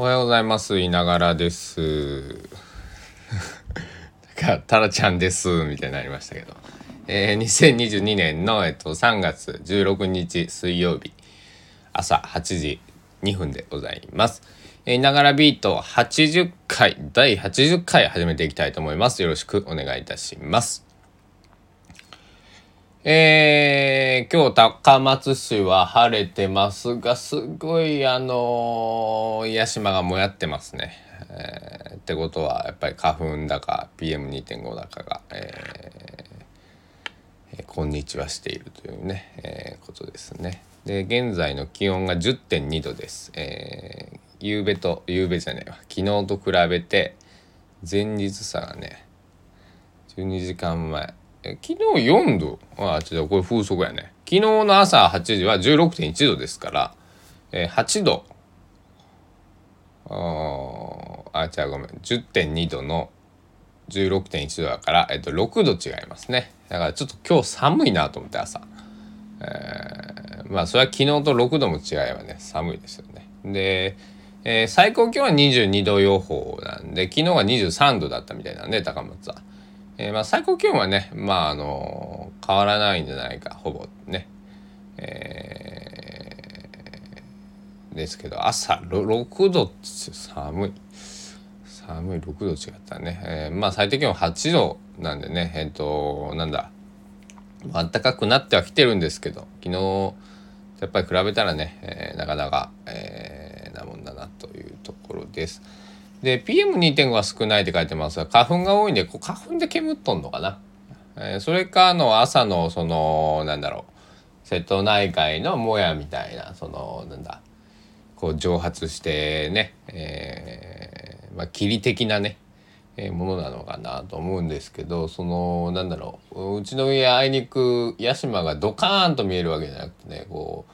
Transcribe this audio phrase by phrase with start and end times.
[0.00, 0.78] おはようございます。
[0.78, 2.38] いながらです。
[4.36, 6.54] だかタラちゃんですみたいになりましたけど、
[7.08, 11.12] えー、2022年の、えっと、3月16日水曜日
[11.92, 12.80] 朝8時
[13.24, 14.42] 2分でございます。
[14.86, 19.20] えいながらビート80回第80回始めていきたいと思います。
[19.22, 20.87] よろしくお願いいたします。
[23.10, 30.92] えー、今日高松市は晴れてますが、すごいあのー、屋島がもやってますね。
[31.30, 40.62] えー、ってことは、やっぱり花粉だか PM2.5 だかが、えー、こんにちはしているというね、えー、ことですね。
[40.84, 43.32] で、現在の気温が10.2度です。
[43.34, 45.78] えー、夕べと、夕べじゃないわ。
[45.88, 47.16] 昨日と比べて、
[47.90, 49.06] 前日差がね、
[50.14, 52.58] 12時間前、昨日4度？
[52.76, 54.12] あ違うこれ風速やね。
[54.24, 56.94] 昨日の朝8時は16.1度ですから、
[57.52, 58.24] えー、8度。
[60.10, 61.88] あ違うごめん。
[62.02, 63.10] 10.2度の
[63.88, 66.52] 16.1度だから、えっと、6度違いますね。
[66.68, 68.60] だからちょっと今日寒いなと思って朝、
[69.40, 73.28] えー、まあそれは昨日と6度も違いはね寒いですよね。
[73.44, 73.96] で、
[74.44, 79.36] えー、最高気温は22度予報なんで昨日は23度だったみたいなんで高松は。
[79.98, 84.28] えー、まあ、最高気温はね、まあ、あの変わらないんじゃないか、ほぼね。
[84.96, 90.72] えー、ですけど、朝6度って寒い。
[91.64, 93.20] 寒い6度違ったね。
[93.24, 96.70] えー、まあ、最低気温8度なんでね、えっ、と、なんだ、
[97.72, 100.14] 暖かくなってはきてるんですけど、昨日、
[100.80, 105.60] やっぱり比べたらね、えー、なかなか、えー、なもんだなというところです。
[106.22, 110.58] で PM2.5 は少ないって書いてますが花粉が多いんでこう花粉で煙っとんのかな、
[111.16, 113.98] えー、それかの朝のそのなんだろう
[114.48, 117.40] 瀬戸内海のもやみたいなそのなんだ
[118.16, 122.36] こう蒸発してね、えー、まあ霧的なね、
[122.96, 130.64] え、ものなのかなと思うんですけどそのなんだろううちの家あいにく屋島がドカーンと見えるわけじゃなくてねこ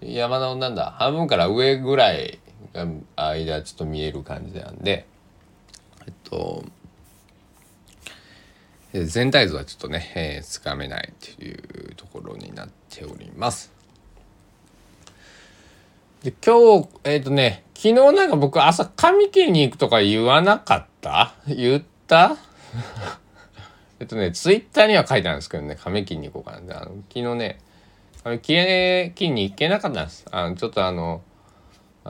[0.00, 2.38] う山のなんだ半分から上ぐらい
[2.74, 5.06] 間ちょっと見える感じなんで
[6.06, 6.64] えっと
[8.92, 13.72] 全体図はちょっとね、えー、つかめないっていうところになっております。
[16.22, 21.34] で今日えっ、ー、とね昨日なんか僕朝髪切りに行くとか言わなかった？
[21.48, 22.36] 言った？
[24.00, 26.82] えっとねツイッターには書いてあるんですけどね髪切りに行こうかな。
[26.82, 27.60] あの昨日ね
[28.22, 28.54] 髪切
[29.26, 30.24] りに行けなかったんです。
[30.30, 31.20] あのちょっとあの
[32.04, 32.08] ち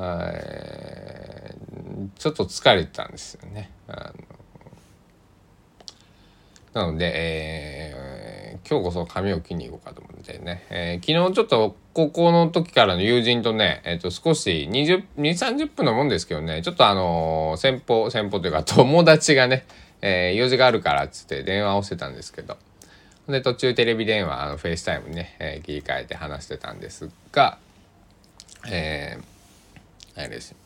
[2.28, 3.70] ょっと疲れてたんですよね。
[3.86, 4.34] あの。
[6.72, 19.64] なので、えー、今日こそ髪を切りに行こうかと思ってね、えー、昨日ちょっと高校の時からの友人とね、えー、と少し20、30分のもんですけどね、ちょっとあのー、先方、先方というか友達がね、
[20.02, 22.58] えー、用事があるからっつって電話をしてたんですけど、
[23.28, 27.58] で、途中テレビ電話、あの FaceTime にね、えー、切り替えて話してたんですが、
[28.68, 29.33] えー、
[30.16, 30.56] あれですよ。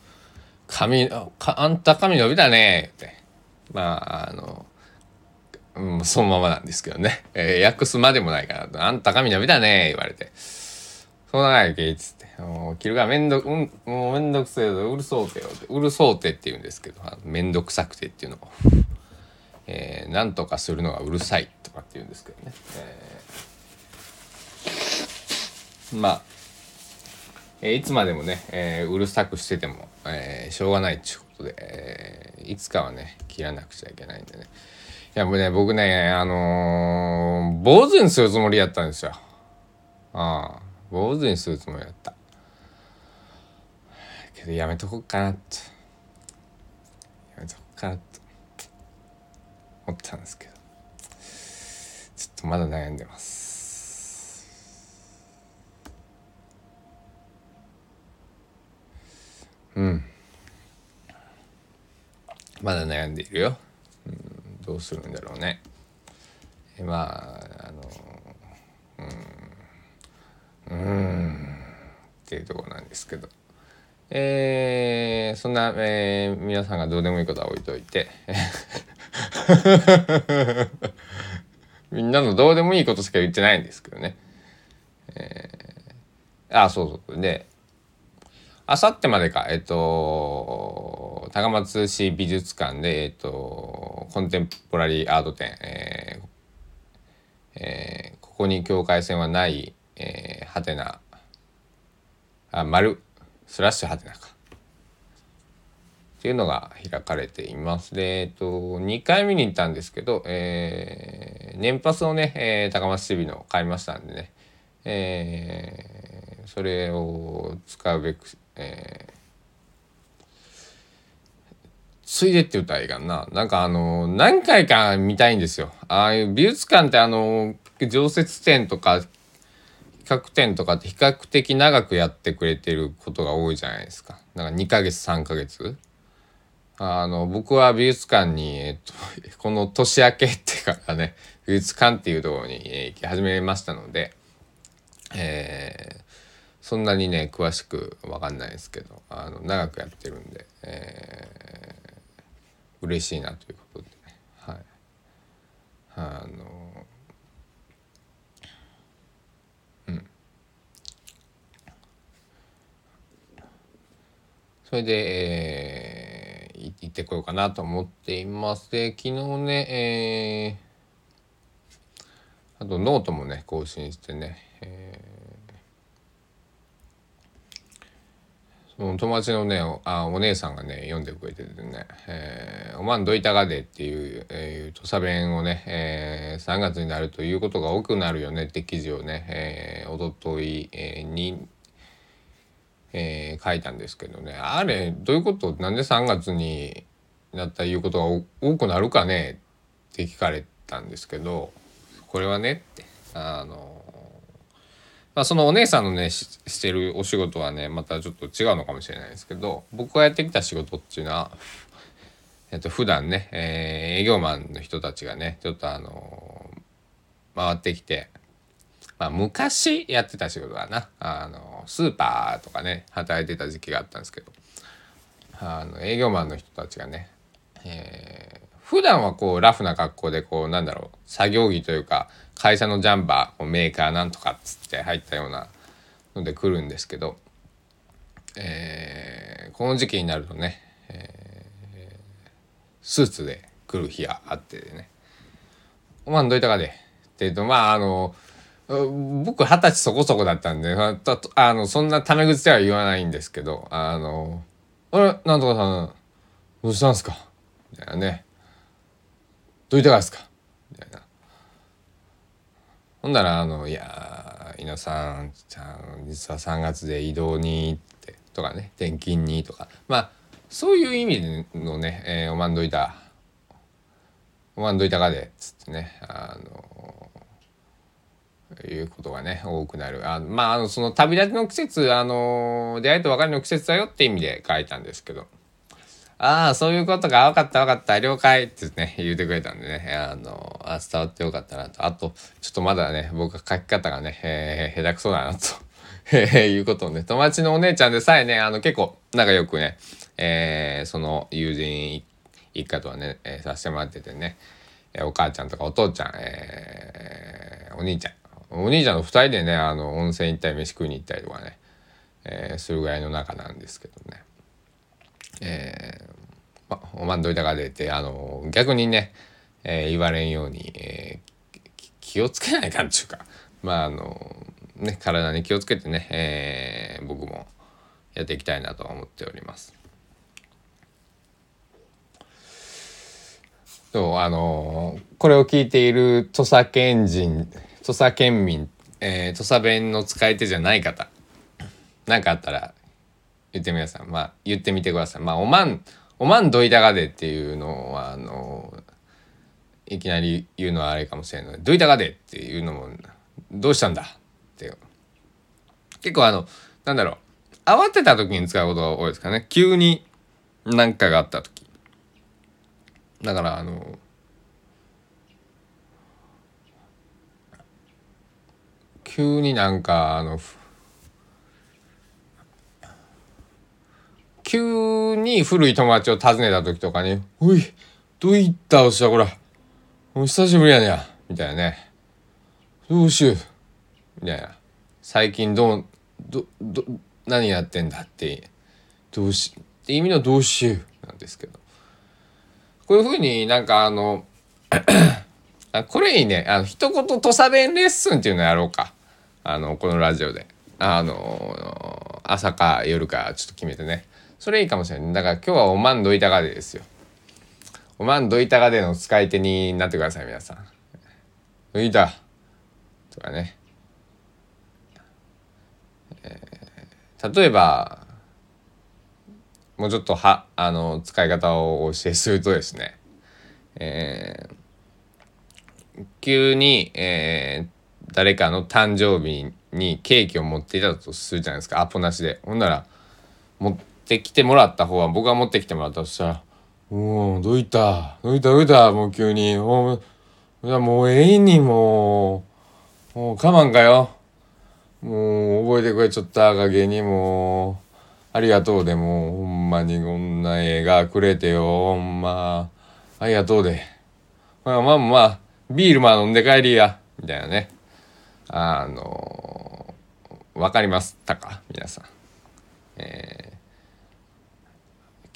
[0.66, 3.16] 髪、あんた髪伸びたねって。
[3.72, 4.66] まあ、あの、
[5.76, 7.24] うん、そのままなんですけどね。
[7.34, 8.82] えー、訳すまでもないかなと。
[8.82, 10.32] あんた髪伸びたね言われて。
[11.30, 12.42] そうなやけっつって。
[12.42, 14.90] もう着るがめんど、うん、もうめんどくせえぞ。
[14.90, 15.46] うるそうてよ。
[15.68, 18.48] うるそうてって言うんですけど、めんどくさくてっていうのを。
[19.66, 22.52] えー、なんとかするのがうるさいとかって言うんですけどね。
[22.78, 26.22] えー、まあ、
[27.60, 34.44] え、いつまでもね、え、うるさくしてても、え、しょうがないっちゅうことで、え、いつかはね切らなくちゃいけないんでね。
[35.16, 39.12] いやもうね僕ねあのー、坊主にするつもりやったんですよ。
[40.14, 42.14] ああ坊主にするつもりやった。
[44.34, 45.56] けどやめとこっかなって。
[47.36, 48.20] やめとこっかなって。
[49.86, 50.52] 思ったんですけど。
[52.16, 53.47] ちょっとまだ悩んでます。
[62.62, 63.56] まだ悩んでいるよ、
[64.06, 65.62] うん、どうするんだろうね。
[66.78, 67.82] えまああの
[70.70, 71.58] うんうん
[72.26, 73.28] っていうところなんですけど。
[74.10, 78.08] えー、そんな、えー、皆さんがどうでもいいことは置いといて。
[81.90, 84.16] みんなのどうでもいいことしか言ってないんですけどね。
[85.14, 87.20] えー、あ、そうそう。
[87.20, 87.46] で、
[88.66, 89.74] あさってまでか、えっと、
[91.30, 96.28] 高松市美術館で、えっと、コンテンポラリーアート展、えー
[97.60, 101.00] えー、ここに境界線はない、えー、はてな、
[102.52, 103.00] あ、丸、
[103.46, 104.28] スラッシュはてなか。
[106.18, 107.94] っていうのが開かれています。
[107.94, 108.44] で、えっと、
[108.80, 114.32] 2回見に行ったんですけど、えー、年パスをね、えー、高松 TV の買いましたんでね、
[114.84, 118.26] えー、それを使うべく、
[118.56, 119.17] えー、
[122.10, 123.28] ついでって言ったらいいかな。
[123.32, 125.70] なんかあの、何回か見たいんですよ。
[125.88, 127.54] ああいう美術館ってあの、
[127.86, 129.06] 常設展とか、比
[130.06, 134.18] 較展とかって比較的長くやってくれてることが多いじゃないですか。
[134.34, 135.76] なんか2ヶ月、3ヶ月。
[136.78, 138.94] あの、僕は美術館に、えっと、
[139.36, 141.14] この年明けってからね、
[141.46, 142.54] 美術館っていうところに
[142.86, 144.14] 行き始めましたので、
[145.14, 146.02] えー、
[146.62, 151.77] そんなにね、詳しくわかんないですけど、あの、長くやってるんで、えー、
[152.82, 153.88] 嬉しいなということで、
[154.36, 154.64] はい。
[155.96, 156.86] あの、
[159.88, 160.06] うん。
[164.64, 166.28] それで、えー
[166.80, 168.70] 行ってこようかなと思っています。
[168.70, 175.52] で、昨日ね、えー、あとノートもね、更新してね、えー、
[178.64, 191.46] その友達のねあお姉さんがね読んでくれててね「えー、おまんどいたがで」っていう、えー、土佐弁をね、えー、3月になるということが多くなるよねって記事をね、えー、おととい、えー、に
[192.94, 194.32] えー、書いたんですけどね。
[194.32, 195.54] あれどういうこと？
[195.60, 196.86] なんで3月に
[197.34, 199.40] なったいうことが多くなるかね？
[199.92, 201.52] って聞かれたんですけど
[202.06, 203.77] これはねってあの
[205.18, 211.32] まあそのお姉さんのねしてるお仕事はねまたちょっと違うのかもしれないですけど僕がやってきた仕事っていうのは
[212.52, 216.48] えっと普段ね、えー、営業マンの人たちがねちょっとあの
[217.34, 218.10] 回ってきて
[218.96, 220.88] まあ昔やってた仕事だな。
[221.00, 224.30] あのスーパーとかね働いてた時期があったんですけど
[225.40, 227.10] あの営業マンの人たちがね、
[227.64, 235.48] えー、普段はこうラフな格好でこうなんだろう作業着というか会社のジャンバーメーカーなんとかっつって入ったような
[236.14, 237.16] ので来るんですけど、
[238.36, 241.96] えー、この時期になるとね、えー、
[242.82, 244.88] スーツで来る日があってね
[246.06, 246.74] 「おまんどいたかで」って
[247.20, 248.14] 言うとまああの
[249.24, 250.76] 僕二十歳そこそこだったんで、
[251.36, 254.44] あの、そんなタメ口では言わないんですけど、あの、
[254.90, 255.92] あれ、なんとかさん、
[256.62, 257.16] どうしたんすか？
[257.72, 258.26] みたいなね。
[259.70, 260.27] どういたがですか？
[263.08, 270.10] ほんなら、あの、いや稲さん、ちゃん、実は3月で移動にって、とかね、転勤にとか、まあ、
[270.50, 272.96] そういう意味のね、えー、おまんどいた、
[274.56, 277.10] おまんどいたかで、つってね、あの、
[278.70, 280.06] いうことがね多くなる。
[280.06, 285.26] あまああのその旅立ちの季節あの出会いと別れの季節だよって意味で書いたんですけど。
[286.18, 287.98] ああそういうことが分かった分かった。
[288.00, 289.94] 了解ってね言うてくれたんでね。
[289.94, 291.84] あのあ伝わってよかったなと。
[291.84, 295.38] あとちょっとまだね僕は書き方がね、えー、下手くそだなと。
[296.10, 297.04] えいうことをね。
[297.04, 299.78] 友達のお姉ちゃんでさえねあの結構仲良くね、
[300.16, 302.02] えー、その友人
[302.52, 304.36] 一家とはね、えー、させてもらっててね。
[304.94, 308.14] えお母ちゃんとかお父ちゃん、えー、お兄ちゃん。
[308.50, 311.58] お兄ちゃんの2人でねあの温泉行ったり飯食いに行ったりとかね、
[312.24, 314.22] えー、するぐらいの仲なんですけどね。
[315.40, 319.12] えー、ま、おまんどいたかでってあの逆にね、
[319.64, 321.60] えー、言われんように、えー、
[322.00, 323.24] 気をつけないかんっちゅうか
[323.62, 324.36] まああの
[324.76, 327.46] ね体に気をつけてね、えー、僕も
[328.14, 329.74] やっていきたいなと思っております。
[333.92, 337.48] そうあのこれを聞いている土佐県人
[337.82, 338.68] 土佐県民、
[339.00, 341.08] えー、土佐弁の使い手じゃない方
[342.06, 342.74] 何かあったら
[343.52, 344.06] 言ってみなさい。
[344.06, 345.22] まあ言ってみてください。
[345.22, 345.82] まあおまん
[346.18, 348.72] おまんどいたがでっていうのはあの
[349.86, 351.52] いきなり言うのはあれかもしれない。
[351.52, 352.88] のでどいたがでっていうのも
[353.50, 354.02] どうしたんだ？
[354.02, 354.06] っ
[354.56, 354.76] て
[356.00, 356.46] 結構あの
[356.84, 357.16] なんだろう。
[357.64, 359.46] 慌てた時に使うことが多いですかね。
[359.48, 360.06] 急に
[360.64, 361.66] 何かがあった時。
[363.22, 363.98] だからあの
[369.04, 370.38] 急になんかあの
[374.44, 377.62] 急に古い友達を訪ねた時とかに「おい
[378.18, 379.28] どういったおっしゃこら
[380.14, 381.90] お久しぶりやねや」みたいなね
[382.88, 383.36] 「どうしよう」
[384.20, 384.56] みたいな
[385.02, 385.84] 「最近どう
[386.20, 386.84] どど
[387.26, 388.50] 何やってんだ」って
[389.12, 391.58] 「どうし」って意味の「どうしよう」なんですけど。
[392.88, 394.24] こういうふうになんかあの
[395.88, 396.46] これいいね。
[396.48, 398.94] あの一言土佐弁レッスンっていうのやろうか。
[399.44, 400.46] あのこのラジオで。
[400.78, 404.06] あの朝か夜かちょっと決めてね。
[404.38, 406.82] それいいかもしれないだから今日はおまんどいたがでですよ。
[407.98, 410.58] おまんどいたがでの使い手になってください皆さん。
[411.72, 412.12] どいた。
[413.10, 413.56] とかね、
[416.22, 418.06] えー、例えば
[419.76, 422.96] もうちょっとはあの使い方をお教えするとですね、
[423.76, 431.80] えー、急に、えー、誰かの誕生日にケーキを持っていたとするじゃないですか。
[431.80, 432.38] アポなしで。
[432.44, 432.86] ほんなら
[433.58, 433.78] 持
[434.08, 436.42] ってきてもらった方は僕が持ってきてもらったとしたら
[436.88, 438.16] 「もうどういった？
[438.22, 438.48] どういった？
[438.48, 438.90] どういった？
[438.90, 439.58] もう急に。
[439.58, 440.02] もう
[440.64, 442.42] いやもうええにも
[443.14, 444.08] うもう我慢かよ。
[445.02, 447.76] もう覚えてくれちょったかげにもう
[448.32, 450.02] ありがとうでもほんまに。
[450.02, 452.70] こんな映画くれてよほんま。
[453.20, 453.82] ありがとうで。
[454.64, 455.38] まあまあまあ
[455.70, 456.98] ビールまあ飲んで帰りや。
[457.20, 457.68] みたいなね。
[458.48, 459.94] あの
[460.54, 461.60] わかりますたか？
[461.70, 462.04] 皆さん。
[462.96, 463.57] えー、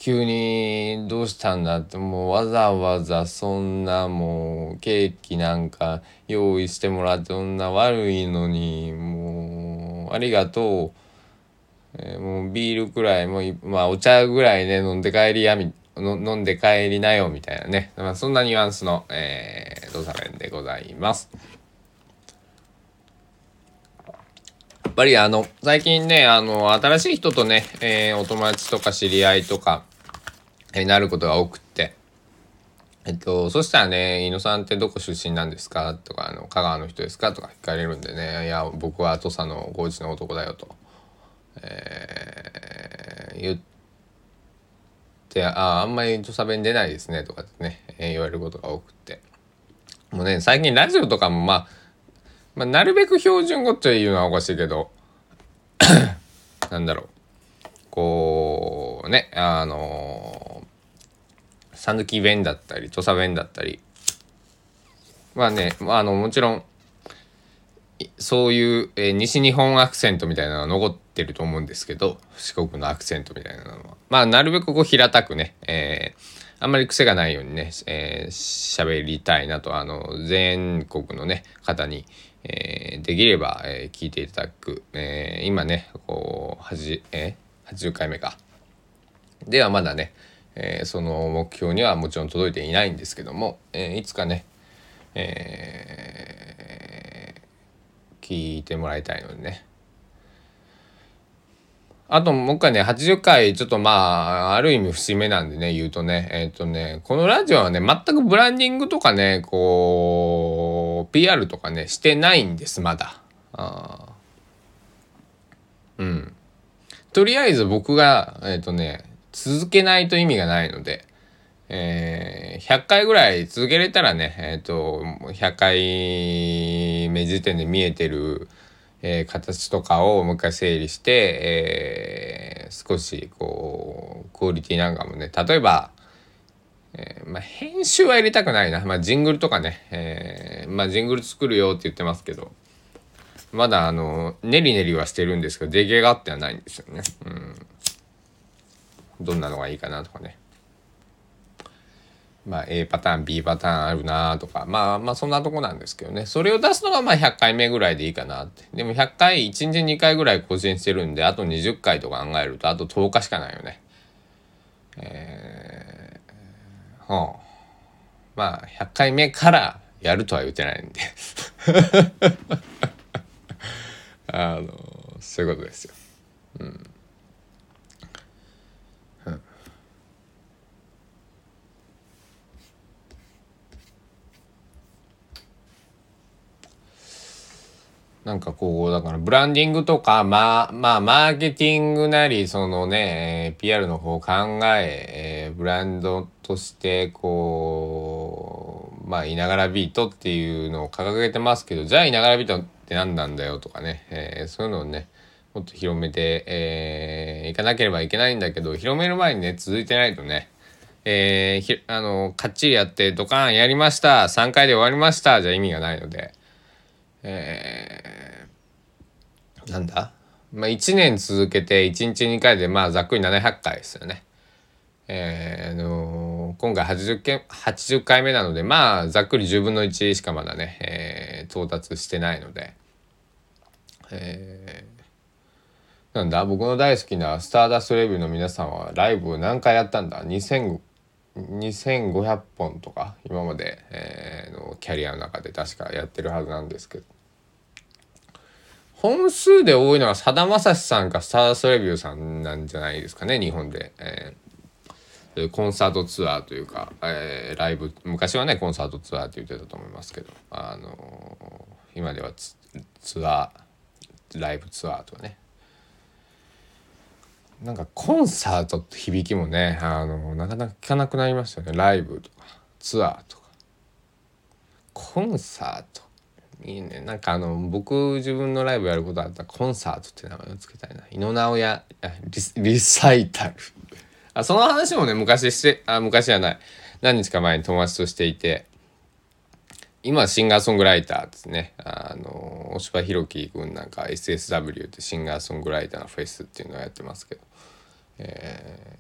[0.05, 10.93] 急にどうしたんだってもうわざわざそんなもうケーキなんか用意してもらってそんな悪いのにもうありがと
[11.95, 21.31] う、えー、もうビールくらいもうまあお茶ぐらいね飲んで帰りやみ飲んで帰りなよみたいなね、まあ、そんなニュアンスの、えー、ドサレンでございます。
[24.85, 29.85] やっぱりあの、最近ね、あの、新しい人とね、えー、お友達とか知り合いとか、
[30.75, 31.95] え、なることが多くて、
[33.05, 35.95] えっと、そしたらね、井野さんってどこ出身なんですか？
[35.95, 37.33] とか、あの、香川の人ですか？
[37.33, 40.75] とか聞かれるんでね、いや、僕は土佐の高知の男だよと、
[41.61, 43.59] えー、言っ
[45.29, 49.21] て、ああ、あんまり土佐弁出ないですね、とかってね、えー、言われることが多くって。
[50.11, 51.69] もうね、最近ラジオとかもまあ、
[52.55, 54.91] まあ、なるべく標準語っていうのはおかしいけど
[56.71, 57.09] なんだろう。
[57.91, 60.32] こうねあの
[61.75, 63.81] さぬき弁だったり土佐弁だったり。
[65.35, 66.63] まあね、まあ、あのもちろん
[68.19, 73.97] そういう、えー、西日本アクセントみたいなのが残ってると思うんですけど四国のアクセントみたいなのは。
[74.11, 82.05] まあなるべくこう平たくね、えー、あんまり癖がないようにね喋、えー、りたいなとあの全国のね方に、
[82.45, 88.37] えー、できれば、えー、聞いていただく、えー、今ねこう8、えー、80回目か。
[89.47, 90.13] ではまだね、
[90.55, 94.45] えー、その目標にはもちろん届いていないんですけども、えー、いつかね、
[95.15, 99.65] えー、聞いてもらいたいのでね
[102.15, 113.23] あともう一回ね、80回、ちょっとまあ、ある意味節目なんでね、言うとね、えっ、ー、とね、このラジオはね、全くブランディングとかね、こう、PR とかね、してないんです、まだ。
[113.55, 114.11] あ
[115.97, 116.35] うん。
[117.15, 121.05] とりあえず僕が、えっ、ー、とね、続けないと意味がないので、
[121.69, 128.49] えー、100回ぐらい続けれたらね、えっ、ー、と、100回目時点で見えてる、
[129.01, 135.91] えー、形とかをもう一回整理して、えー、少しこうクオリティなんかもね例えば、
[136.93, 142.53] えー、まあ、編集は入れたくないな、まあ、ジングルとかね、えまあ、ジングル作るよって言ってますけど
[143.51, 147.03] まだあのネリネリはしてるんですけど出来上がってはないんですよね。
[147.27, 147.67] うん、
[149.25, 150.37] どんなのがいいかなとかね。
[152.45, 154.65] まあ、A パターン B パターンあるなとか。
[154.67, 156.27] まあまあそんなとこなんですけどね。
[156.27, 158.65] それを出すのがまあ100回目ぐらいでいいかなって。
[158.75, 163.81] でも100回1日2回ぐらい更新してるんであと20回とか考えるとあと10日しかないよね。
[164.97, 167.43] えー、はあ
[168.35, 171.01] まあ100回目からやるとは言ってないんで。
[174.35, 175.95] あのそういうことですよ。
[176.59, 176.92] うん。
[188.25, 194.33] なんかこう、だからブランディングとか、まあ、まあ、マーケティングなり、そのね、PR の方を考
[194.77, 205.09] え、えー、ブランドとして、こう、まあ、いながらビートっていうのを掲げてますけど、じゃあ、いながらビートって何なんだよとかね、えー、そういうのをね、
[205.53, 210.49] もっと広めて、えー、いかなければいけないんだけど、広める前にね、続いてないとね、
[211.05, 216.33] えー、あの、かっちりやって、ドカーンやりました、3回で終わりました、じゃ意味がないので、
[217.23, 220.13] えー、なんだ？
[220.53, 224.23] まあ1年続けて1日2回でまあざっくり700回ですよね。
[225.09, 232.75] えー、あのー、今回 80, 件80回目なのでまあざっくり10分の1しかまだね、えー、到達してないので、
[234.11, 234.85] え
[236.13, 236.45] なんだ？
[236.45, 240.79] 僕の大好きなスターダストレビューの皆さんはライブ何回やったんだ？2000
[241.37, 247.05] 2500本とか今まで、えー、のキャリアの中で確かやってるはずなんですけど。
[248.95, 262.31] 本数で多いのはさだまさしさんかスターダストレビューさんなんじゃないですかね日本で、えー、コンサートツアーというか、えー、ライブ昔はねコンサートツアーって言ってたと思いますけど、あのー、今では
[263.01, 265.37] ツアーライブツアーとかね。
[267.63, 271.77] なんかコンサートって響きもねあのなかなか聞かなくなりましたよね。
[271.77, 272.37] ライブとか
[272.79, 273.43] ツアーとか。
[274.93, 276.03] コンサート
[276.65, 281.03] いいねなんかあの僕自分のライブやることあったらコンサートって名前を付けたいな。
[281.11, 281.85] 井上直哉
[282.57, 283.55] リサイタル。
[284.35, 286.59] あその話もね昔してあ昔じゃない。
[287.01, 288.67] 何日か前に友達としていて
[290.05, 291.75] 今シンガーソングライターですね。
[291.79, 297.41] あの大柴弘樹君なんか SSW ってシンガーソングライターのフェスっていうのをやってますけど。
[298.25, 298.99] え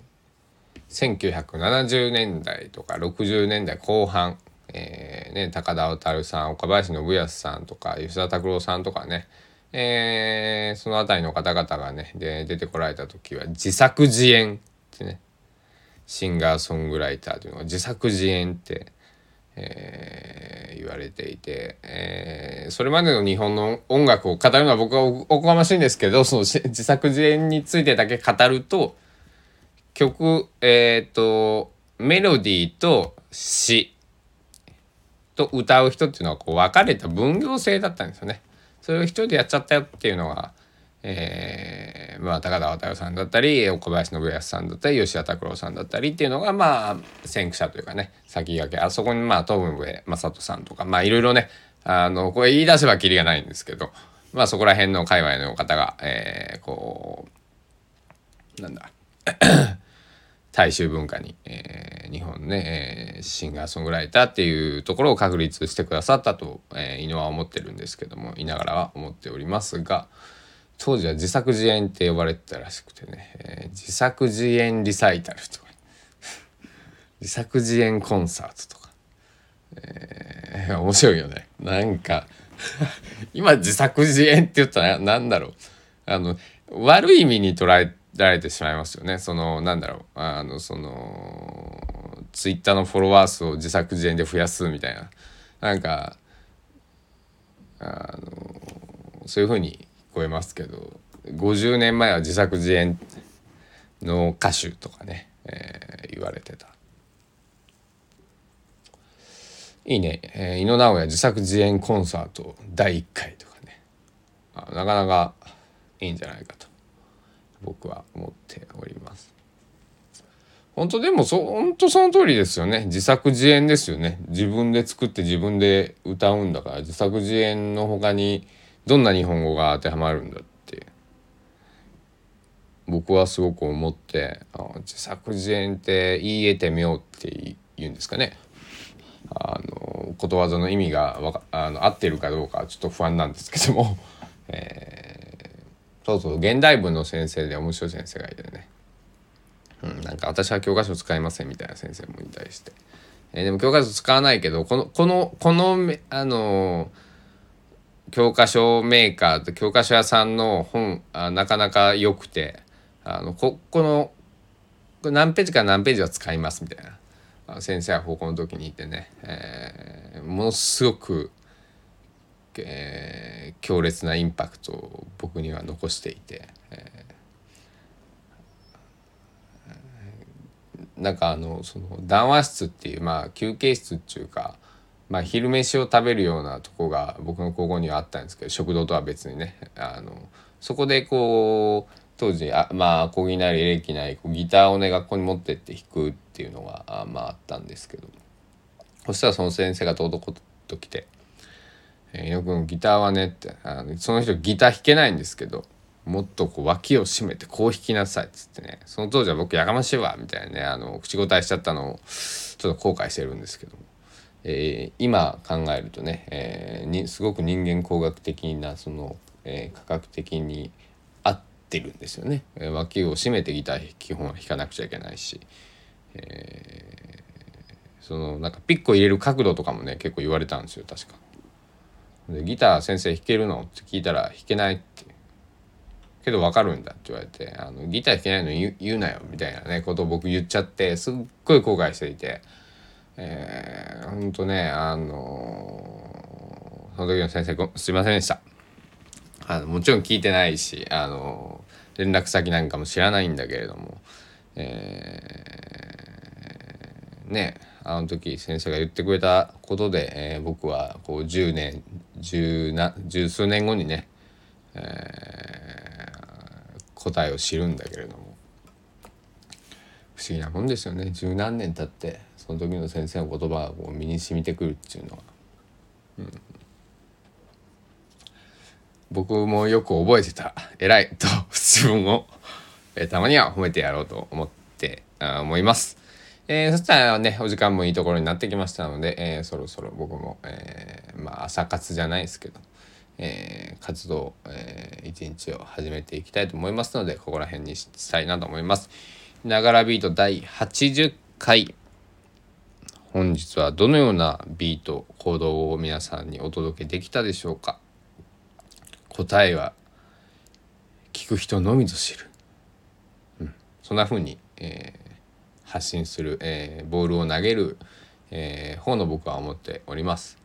[0.88, 4.38] ー、1970年代とか60年代後半、
[4.72, 9.28] えーね、高田渉さん岡林信康さんとか吉田拓郎さんとかね、
[9.72, 14.58] えー、その辺りの方々がねで出てこられた時は自作自演っ
[14.98, 15.20] てね
[16.06, 18.92] シンガーソングライターというのが自作自演って、
[19.54, 28.96] えー、言われていて、えー、それまでの日本の音楽を語るのは僕はおこがましいんですけどその自作自演についてだけ語ると
[30.10, 33.94] 曲えっ、ー、とメロディーと詩
[35.36, 38.42] と歌う人っていうのはこう分かれた分業制だったんですよね。
[38.80, 40.52] それを一人でやっちゃったよっていうのが、
[41.04, 51.48] えー、まあ高田渡さんだったり小林信康さんだったり吉田拓郎さんだったりっていうのがまあ先駆者というかね先駆けあそこにまあ東部正人さんとかまあいろいろね
[51.84, 53.90] あのこれ言い出せばきりがないんですけど
[54.32, 57.28] まあそこら辺の界隈の方が、えー、こ
[58.58, 58.90] うなんだ
[60.52, 70.06] 大衆文化に、えー、日本ね、えー、シンガーソングライターっていうところを確立してくださったと、えー、井野は思ってるんですけどもいながらは思っておりますが
[70.76, 75.66] 当時は自作自演って呼ばれてたらしくてね、えー、自作自演リサイタルとか
[77.20, 78.90] 自作自演コンサートとか、
[79.76, 81.46] えー、面白いよね。
[81.60, 82.26] なんか
[83.32, 85.54] 今自作自演って言ったら何だろう。
[86.04, 86.36] あの
[86.70, 89.18] 悪い意味に捉えられてしまいますよね。
[89.18, 90.02] そのなんだろう。
[90.14, 91.82] あのその
[92.32, 95.10] ツイッターのフォロワー数を自作自演で増やすみたいな。
[95.60, 96.16] なんか
[97.78, 102.98] あのそういうふうに聞こえますけど50年前は自作自演
[104.02, 106.68] の歌手とかね、えー、言われてた。
[109.84, 113.82] いいね、えー、井野直哉自作自演コンサート第1回とかね。
[114.54, 115.34] あなかなか
[116.00, 116.71] いいんじゃないかと。
[117.64, 119.32] 僕は思っております。
[120.74, 122.86] 本当でもそ本当その通りですよね。
[122.86, 124.18] 自作自演ですよね。
[124.28, 128.46] 自分で作って自分で歌うんだから自作自演の他に
[128.86, 130.86] どんな日本語が当てはまるんだって。
[132.86, 134.40] 僕はすごく思って
[134.80, 138.36] 自作自演って言い得てみようって言うんですかね。
[139.30, 143.96] あのことわざの意味がわかあの合ってるかどうかちょっと不安なんですけども、
[144.48, 145.01] えー
[146.04, 148.68] そうそう現代文の先生で面白い先生がいてね、
[149.82, 152.72] うん、なんか私は教科書使いませんみたいな先生もいたりして、
[153.32, 155.78] えー、でも教科書使わないけどこのこのこの
[156.10, 156.90] あの
[158.10, 162.60] 教科書メーカーと教科書屋さんの本あなかなか良くて
[163.04, 164.10] あのここの
[165.10, 166.98] 何ページか何ページは使いますみたいな。
[167.60, 171.30] 先生は高校の時にいてね、えー、ものすごく
[172.58, 184.56] えー、強烈なインパクトを僕には残していて、えー、なんかあのその談話室っていうまあ休憩室っていうか、
[185.08, 190.28] まあ、昼飯を食べるようなとこが僕の高校にはあったんですけど食堂とは別にねあの
[190.60, 198.08] そこでこう当時あまあ小木なりエレキなりギターをね学校に持ってって弾くっていうのがあまああったんですけど
[199.06, 200.34] そしたらその先生がとうとこ
[200.68, 201.06] と来て。
[202.12, 203.56] えー、よくギターはねって。
[203.62, 205.64] あのその人ギター弾けないんですけど
[206.04, 208.80] もっとこう脇を締めてこう弾きなさいっつってね。
[208.86, 212.00] その当時は僕やかましいわみたいなねあの口答えしちゃったのを
[212.58, 213.82] ちょっと後悔してるんですけども、
[214.44, 220.70] えー、今考えるとね、えー、にすごく人間工学的なその、えー、科学的に
[221.22, 225.40] 合ってるんですよね、えー、脇を締めてギター基本は弾かなくちゃいけないし、
[226.14, 231.14] えー、そのなんかピッコ入れる角度とかもね結構言われたんですよ確か。
[232.32, 233.62] でギター先生弾けるの？
[233.62, 235.12] って聞いたら弾けないって。
[236.24, 241.14] けど分かるんだって言われてあのギター弾けないの言言うなよみたいなねことを僕言っちゃってすっ
[241.44, 242.42] ごい後悔していて。
[243.16, 248.40] えー、ほんとねあのー、その時の先生すいませんでした。
[249.46, 254.00] あのもちろん聞いてないしあのー、連絡先なんかも知らないんだけれども。
[254.54, 261.82] えー、ねあの時先生が言ってくれたことで、えー、僕はこう10年
[262.22, 264.08] 十な十数年後にね、
[264.74, 268.32] えー、答えを知るんだけれども。
[270.14, 271.10] 不思議なもんですよね。
[271.10, 275.22] 十何年経ってその時の先生の言葉がこう身に染みてくるっていうのは。
[276.20, 276.30] うん。
[279.10, 280.54] 僕もよく覚えてた。
[280.78, 281.16] 偉い。
[281.18, 282.28] と自分を、
[282.94, 285.98] えー、たまには褒めてやろうと思って思います。
[286.46, 292.60] えー、そしたらねお時間もいいところになってきましたので、えー、そろそろ僕も、え、まあ朝活じゃないですけど、
[293.18, 298.90] えー、活動、えー、一日を始めていきたいと思いますのでここら辺にしたいなと思います。
[299.44, 301.74] ながらビート第80回
[303.12, 307.78] 本日はどのようなビート行動を皆さんにお届けできたでしょうか
[309.08, 309.72] 答えは
[311.12, 312.30] 聞く人のみぞ知る、
[313.40, 315.02] うん、そんな風に、えー
[315.72, 317.78] 発信する、えー、ボールを投げる、
[318.30, 320.36] えー、方の僕は思っております。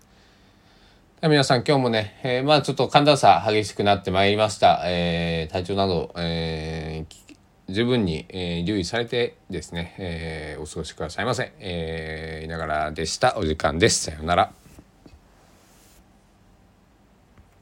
[1.20, 4.84] 皆さん今日もね、えー、まあちょっと寒暖差激しくなってまいりました。
[4.86, 11.54] えー、体調など、えー、十分に、えー、留意されてですね、えー、お過ごしくださいませ。
[11.58, 13.36] えー、いながらでした。
[13.36, 14.04] お時間です。
[14.04, 14.67] さようなら。